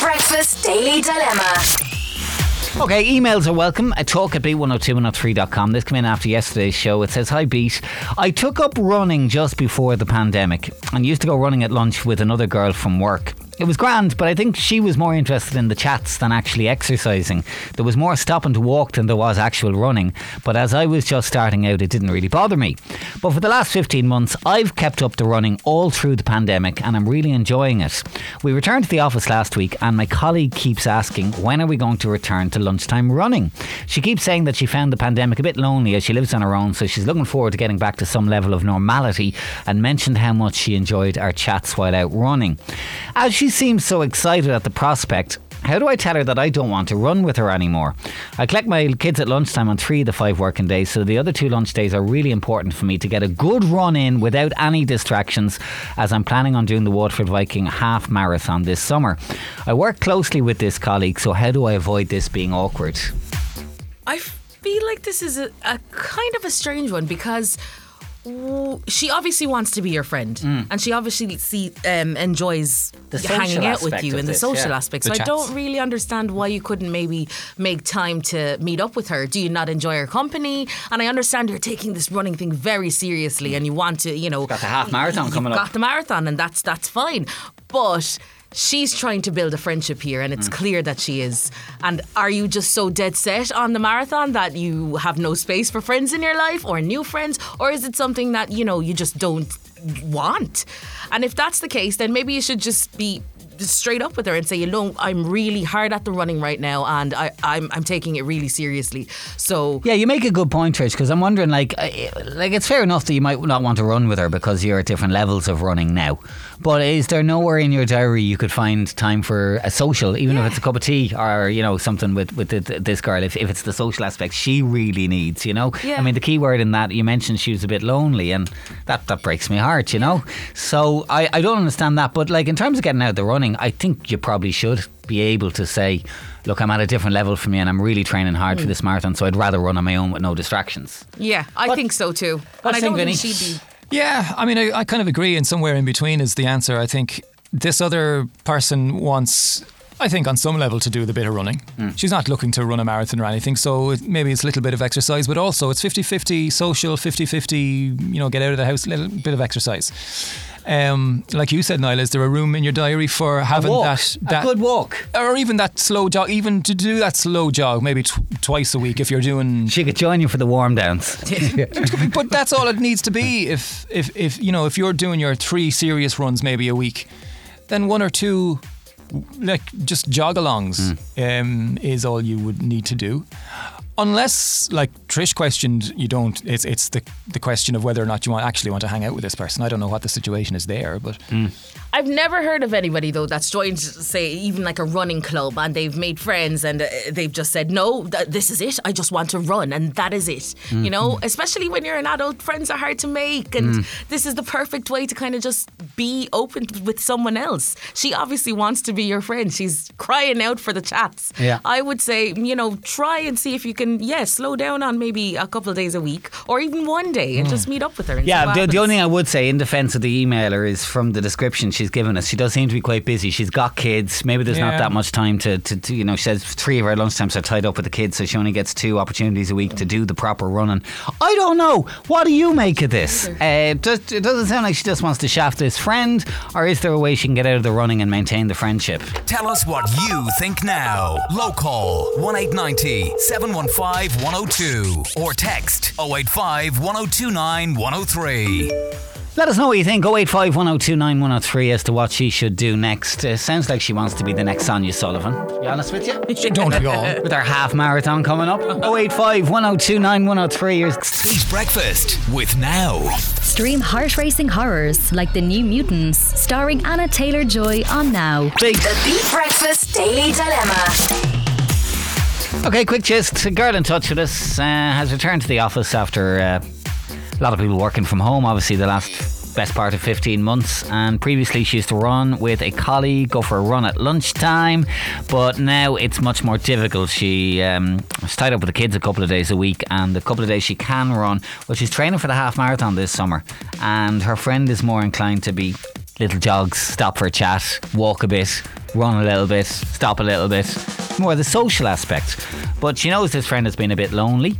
[0.00, 1.52] Breakfast Daily Dilemma.
[2.80, 5.72] Okay, emails are welcome at talk at b102103.com.
[5.72, 7.02] This came in after yesterday's show.
[7.02, 7.80] It says, Hi, Beat.
[8.16, 12.04] I took up running just before the pandemic and used to go running at lunch
[12.04, 13.34] with another girl from work.
[13.58, 16.68] It was grand, but I think she was more interested in the chats than actually
[16.68, 17.42] exercising.
[17.74, 20.12] There was more stopping to walk than there was actual running,
[20.44, 22.76] but as I was just starting out, it didn't really bother me.
[23.20, 26.86] But for the last 15 months, I've kept up the running all through the pandemic
[26.86, 28.04] and I'm really enjoying it.
[28.44, 31.76] We returned to the office last week, and my colleague keeps asking, when are we
[31.76, 33.50] going to return to lunchtime running?
[33.88, 36.42] She keeps saying that she found the pandemic a bit lonely as she lives on
[36.42, 39.34] her own, so she's looking forward to getting back to some level of normality
[39.66, 42.56] and mentioned how much she enjoyed our chats while out running.
[43.16, 46.48] As she seems so excited at the prospect, how do I tell her that I
[46.48, 47.94] don't want to run with her anymore?
[48.38, 51.18] I collect my kids at lunchtime on three of the five working days, so the
[51.18, 54.20] other two lunch days are really important for me to get a good run in
[54.20, 55.58] without any distractions,
[55.96, 59.18] as I'm planning on doing the Waterford Viking half marathon this summer.
[59.66, 62.98] I work closely with this colleague, so how do I avoid this being awkward?
[64.06, 67.58] I feel like this is a, a kind of a strange one because
[68.86, 70.40] she obviously wants to be your friend,
[70.70, 73.22] and she obviously see, um, enjoys Mm.
[73.22, 74.76] The hanging out with you in the this, social yeah.
[74.76, 75.04] aspect.
[75.04, 79.08] So I don't really understand why you couldn't maybe make time to meet up with
[79.08, 79.26] her.
[79.26, 80.68] Do you not enjoy her company?
[80.90, 84.30] And I understand you're taking this running thing very seriously, and you want to, you
[84.30, 85.58] know, Got the half marathon you've coming up.
[85.58, 87.26] Got the marathon, and that's that's fine,
[87.68, 88.18] but.
[88.52, 90.38] She's trying to build a friendship here, and Mm.
[90.38, 91.50] it's clear that she is.
[91.82, 95.70] And are you just so dead set on the marathon that you have no space
[95.70, 97.38] for friends in your life or new friends?
[97.60, 99.52] Or is it something that, you know, you just don't
[100.02, 100.64] want?
[101.12, 103.22] And if that's the case, then maybe you should just be
[103.60, 106.60] straight up with her and say, you know, I'm really hard at the running right
[106.60, 109.08] now and I, I'm, I'm taking it really seriously.
[109.36, 112.82] So Yeah, you make a good point, Trish, because I'm wondering, like, like it's fair
[112.82, 115.48] enough that you might not want to run with her because you're at different levels
[115.48, 116.18] of running now.
[116.60, 120.36] But is there nowhere in your diary you could find time for a social, even
[120.36, 123.22] if it's a cup of tea or you know something with with the, this girl?
[123.22, 125.72] If, if it's the social aspect she really needs, you know.
[125.84, 125.98] Yeah.
[125.98, 128.50] I mean, the key word in that you mentioned she was a bit lonely, and
[128.86, 130.24] that that breaks my heart, you know.
[130.54, 133.47] So I I don't understand that, but like in terms of getting out the running,
[133.58, 136.02] I think you probably should be able to say,
[136.46, 138.68] look, I'm at a different level for me, and I'm really training hard for Hmm.
[138.68, 141.04] this marathon, so I'd rather run on my own with no distractions.
[141.16, 142.38] yeah, I What- think so too.
[142.62, 143.34] what And I do you don't think, think Vinny?
[143.34, 143.58] she'd
[143.90, 143.96] be.
[143.96, 146.78] Yeah, I mean, I, I kind of agree, and somewhere in between is the answer.
[146.78, 147.22] I think
[147.52, 149.64] this other person wants,
[150.00, 151.60] I think, on some level, to do the bit of running.
[151.96, 154.62] She's not looking to run a marathon or anything, so it, maybe it's a little
[154.62, 158.52] bit of exercise, but also it's 50 50 social, 50 50, you know, get out
[158.52, 159.90] of the house, a little bit of exercise.
[160.68, 163.98] Um, like you said, Niall, is there a room in your diary for having walk,
[164.22, 165.08] that, a good walk.
[165.14, 168.78] or even that slow jog, even to do that slow jog, maybe tw- twice a
[168.78, 171.16] week if you're doing She could join you for the warm downs.
[172.12, 173.48] but that's all it needs to be.
[173.48, 177.08] If if if you know if you're doing your three serious runs maybe a week,
[177.68, 178.60] then one or two
[179.38, 183.24] like just jog-alongs um, is all you would need to do.
[183.98, 186.40] Unless, like Trish questioned, you don't.
[186.46, 189.04] It's it's the the question of whether or not you want actually want to hang
[189.04, 189.64] out with this person.
[189.64, 191.50] I don't know what the situation is there, but mm.
[191.92, 195.74] I've never heard of anybody though that's joined, say, even like a running club, and
[195.74, 198.78] they've made friends, and uh, they've just said, "No, th- this is it.
[198.84, 200.84] I just want to run, and that is it." Mm.
[200.84, 201.24] You know, mm.
[201.24, 204.90] especially when you're an adult, friends are hard to make, and this is the perfect
[204.90, 207.74] way to kind of just be open with someone else.
[207.94, 209.52] She obviously wants to be your friend.
[209.52, 211.32] She's crying out for the chats.
[211.38, 211.58] Yeah.
[211.64, 214.98] I would say, you know, try and see if you can, yeah, slow down on
[214.98, 217.96] maybe a couple of days a week, or even one day, and just meet up
[217.96, 218.18] with her.
[218.18, 220.84] And Yeah, the, the only thing I would say in defence of the emailer is
[220.84, 223.30] from the description she's given us, she does seem to be quite busy.
[223.30, 224.24] She's got kids.
[224.24, 226.86] Maybe there's not that much time to, to, to, you know, she says three of
[226.86, 229.54] her lunchtimes are tied up with the kids, so she only gets two opportunities a
[229.54, 230.82] week to do the proper running.
[231.20, 231.82] I don't know.
[232.06, 233.28] What do you make of this?
[233.28, 236.24] Uh, does, it doesn't sound like she just wants to shaft this friend,
[236.54, 238.54] or is there a way she can get out of the running and maintain the
[238.54, 239.02] friendship?
[239.26, 241.18] Tell us what you think now.
[241.30, 243.12] Local 1890
[243.78, 248.72] 715 102 or text 085 1029 103.
[249.36, 250.04] Let us know what you think.
[250.04, 253.24] 085 1029 103 as to what she should do next.
[253.24, 255.32] Uh, sounds like she wants to be the next Sonia Sullivan.
[255.46, 256.14] To be honest with you.
[256.50, 257.22] don't we all?
[257.22, 258.60] With our half marathon coming up.
[258.60, 260.78] 085 1029 103.
[260.78, 262.98] Here's Beat Breakfast with Now.
[263.42, 268.50] Stream heart racing horrors like The New Mutants, starring Anya Taylor-Joy on Now.
[268.60, 268.74] big.
[268.74, 271.47] The Beat Breakfast Daily Dilemma.
[272.64, 273.44] Okay, quick gist.
[273.44, 276.64] A girl in touch with us uh, has returned to the office after uh,
[277.38, 280.88] a lot of people working from home, obviously, the last best part of 15 months.
[280.90, 284.86] And previously, she used to run with a colleague, go for a run at lunchtime.
[285.28, 287.10] But now it's much more difficult.
[287.10, 290.20] She um, tied up with the kids a couple of days a week, and the
[290.20, 293.44] couple of days she can run, well, she's training for the half marathon this summer.
[293.80, 295.74] And her friend is more inclined to be
[296.18, 298.62] little jogs, stop for a chat, walk a bit,
[298.94, 301.07] run a little bit, stop a little bit.
[301.18, 302.46] More the social aspect.
[302.80, 304.56] But she knows this friend has been a bit lonely.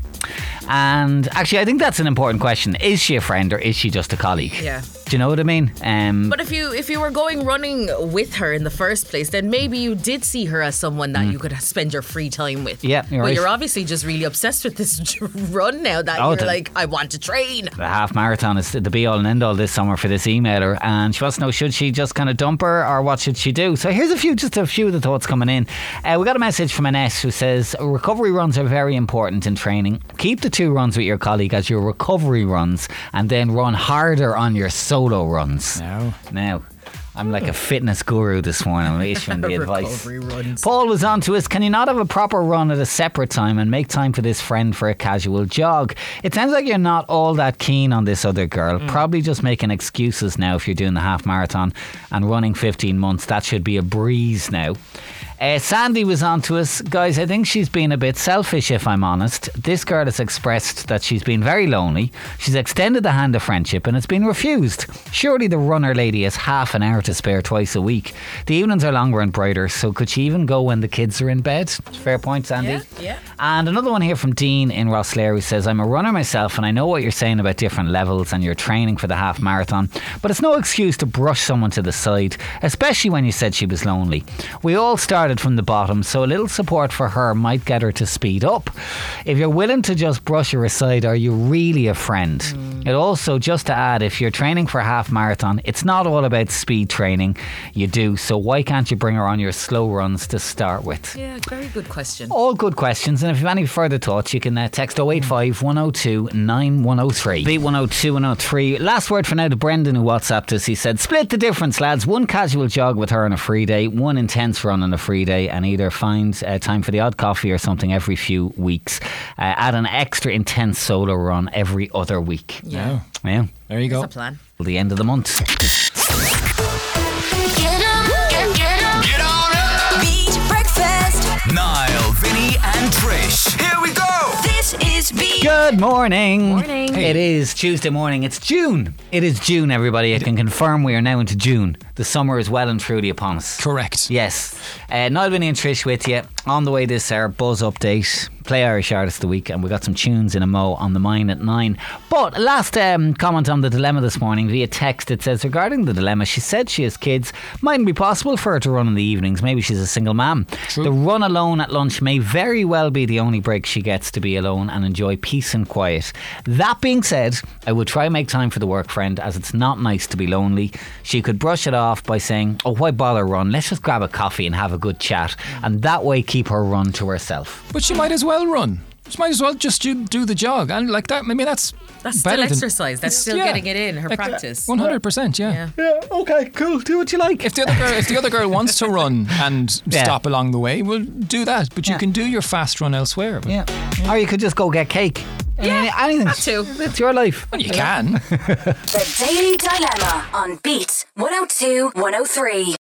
[0.69, 2.75] And actually, I think that's an important question.
[2.77, 4.55] Is she a friend or is she just a colleague?
[4.61, 4.83] Yeah.
[5.09, 5.73] Do you know what I mean?
[5.83, 9.31] Um, But if you if you were going running with her in the first place,
[9.31, 12.63] then maybe you did see her as someone that you could spend your free time
[12.65, 12.83] with.
[12.83, 12.89] Mm.
[12.91, 13.35] Yeah, you're but right.
[13.35, 15.19] you're obviously just really obsessed with this
[15.51, 17.71] run now that Oh, you're the- like, I want to train.
[17.75, 20.77] the half marathon is the be all and end all this summer for this emailer,
[20.83, 23.37] and she wants to know should she just kind of dump her or what should
[23.39, 23.77] she do?
[23.77, 25.67] So here's a few, just a few of the thoughts coming in.
[26.05, 29.55] Uh, we got a message from Annette who says recovery runs are very important in
[29.55, 30.03] training.
[30.19, 34.37] Keep the two runs with your colleague as your recovery runs, and then run harder
[34.37, 35.81] on your solo runs.
[35.81, 36.13] No.
[36.33, 36.63] Now.
[37.15, 38.93] I'm like a fitness guru this morning.
[38.93, 40.07] I'm issuing the advice.
[40.07, 40.63] Runs.
[40.63, 41.49] Paul was on to us.
[41.49, 44.23] Can you not have a proper run at a separate time and make time for
[44.23, 45.97] this friend for a casual jog?
[46.23, 48.79] It sounds like you're not all that keen on this other girl.
[48.79, 48.89] Mm.
[48.89, 51.73] Probably just making excuses now if you're doing the half marathon
[52.13, 53.27] and running 15 months.
[53.27, 54.75] That should be a breeze now.
[55.41, 56.83] Uh, Sandy was on to us.
[56.83, 59.49] Guys, I think she's been a bit selfish, if I'm honest.
[59.55, 62.11] This girl has expressed that she's been very lonely.
[62.41, 64.87] She's extended the hand of friendship and it's been refused.
[65.13, 68.15] Surely the runner lady has half an hour to spare twice a week.
[68.47, 71.31] The evenings are longer and brighter, so could she even go when the kids are
[71.31, 71.71] in bed?
[71.71, 72.71] Fair point, Sandy.
[72.71, 73.19] Yeah, yeah.
[73.39, 76.67] And another one here from Dean in Rosslare who says, I'm a runner myself and
[76.67, 79.89] I know what you're saying about different levels and your training for the half marathon,
[80.21, 83.67] but it's no excuse to brush someone to the side, especially when you said she
[83.67, 84.25] was lonely.
[84.65, 87.93] We all started from the bottom, so a little support for her might get her
[87.93, 88.71] to speed up.
[89.27, 92.41] If you're willing to just brush her aside, are you really a friend?
[92.41, 92.68] Mm.
[92.87, 96.25] It also, just to add, if you're training for a half marathon, it's not all
[96.25, 97.37] about speed training.
[97.75, 101.15] You do, so why can't you bring her on your slow runs to start with?
[101.17, 102.31] Yeah, very good question.
[102.31, 105.63] All good questions, and if you have any further thoughts, you can uh, text 085
[105.63, 107.45] 102 9103.
[107.45, 108.79] Beat 102 103.
[108.79, 110.67] Last word for now to Brendan, who WhatsApped us.
[110.67, 112.07] He said, Split the difference, lads.
[112.07, 115.25] One casual jog with her on a free day, one intense run on a free
[115.25, 119.01] day, and either find uh, time for the odd coffee or something every few weeks.
[119.39, 122.61] Uh, add an extra intense solo run every other week.
[122.69, 123.01] Yeah.
[123.25, 123.47] Yeah.
[123.69, 124.05] There you There's go.
[124.05, 124.39] a plan.
[124.57, 125.39] Till the end of the month.
[125.39, 125.47] Get
[127.83, 129.05] up, get, get up.
[129.05, 130.01] Get on up!
[130.03, 131.25] Beat breakfast.
[131.55, 133.57] Niall, Vinny, and Trish.
[133.59, 134.05] Here we go!
[134.69, 135.43] This is Beat.
[135.43, 136.51] Good morning.
[136.51, 136.95] Morning.
[136.95, 138.25] It is Tuesday morning.
[138.25, 138.95] It's June.
[139.11, 140.15] It is June, everybody.
[140.15, 141.79] I can confirm we are now into June.
[141.95, 143.59] The summer is well and truly upon us.
[143.59, 144.11] Correct.
[144.11, 144.61] Yes.
[144.91, 146.21] Uh, Niall, Vinny and Trish with you.
[146.45, 148.29] On the way this hour, Buzz Update.
[148.45, 149.51] Play Irish Artist of the Week.
[149.51, 151.79] And we got some tunes in a mo on the mine at nine.
[152.09, 155.11] But last um, comment on the dilemma this morning via text.
[155.11, 157.33] It says, regarding the dilemma, she said she has kids.
[157.61, 159.43] Mightn't be possible for her to run in the evenings.
[159.43, 160.47] Maybe she's a single mom.
[160.77, 164.21] The run alone at lunch may very well be the only break she gets to
[164.21, 166.13] be alone and enjoy peace and quiet.
[166.45, 169.55] That being said, I would try and make time for the work friend as it's
[169.55, 170.73] not nice to be lonely.
[171.03, 173.53] She could brush it off by saying, Oh, why bother run?
[173.53, 175.37] Let's just grab a coffee and have a good chat.
[175.63, 177.69] And that way keep her run to herself.
[177.73, 178.81] But she might as well run.
[179.11, 180.71] She might as well just do, do the jog.
[180.71, 181.73] And like that, I mean, that's.
[182.03, 183.01] That's better still than- exercise.
[183.01, 183.47] That's it's- still yeah.
[183.47, 184.67] getting it in her Like, practice.
[184.69, 185.53] 100%, yeah.
[185.53, 185.69] Yeah.
[185.77, 186.79] Yeah, okay, cool.
[186.79, 187.45] Do what you like.
[187.45, 190.05] If the other girl, if the other girl wants to run and Yeah.
[190.05, 191.75] stop along the way, well, do that.
[191.75, 191.99] But you Yeah.
[191.99, 193.41] can do your fast run elsewhere.
[193.41, 194.11] But- Yeah.
[194.11, 195.25] Or you could just go get cake.
[195.61, 196.27] Yeah, anything.
[196.27, 196.65] that too.
[196.79, 197.49] It's your life.
[197.51, 198.13] Well, you can.
[198.13, 202.77] The Daily Dilemma on Beat 102 103.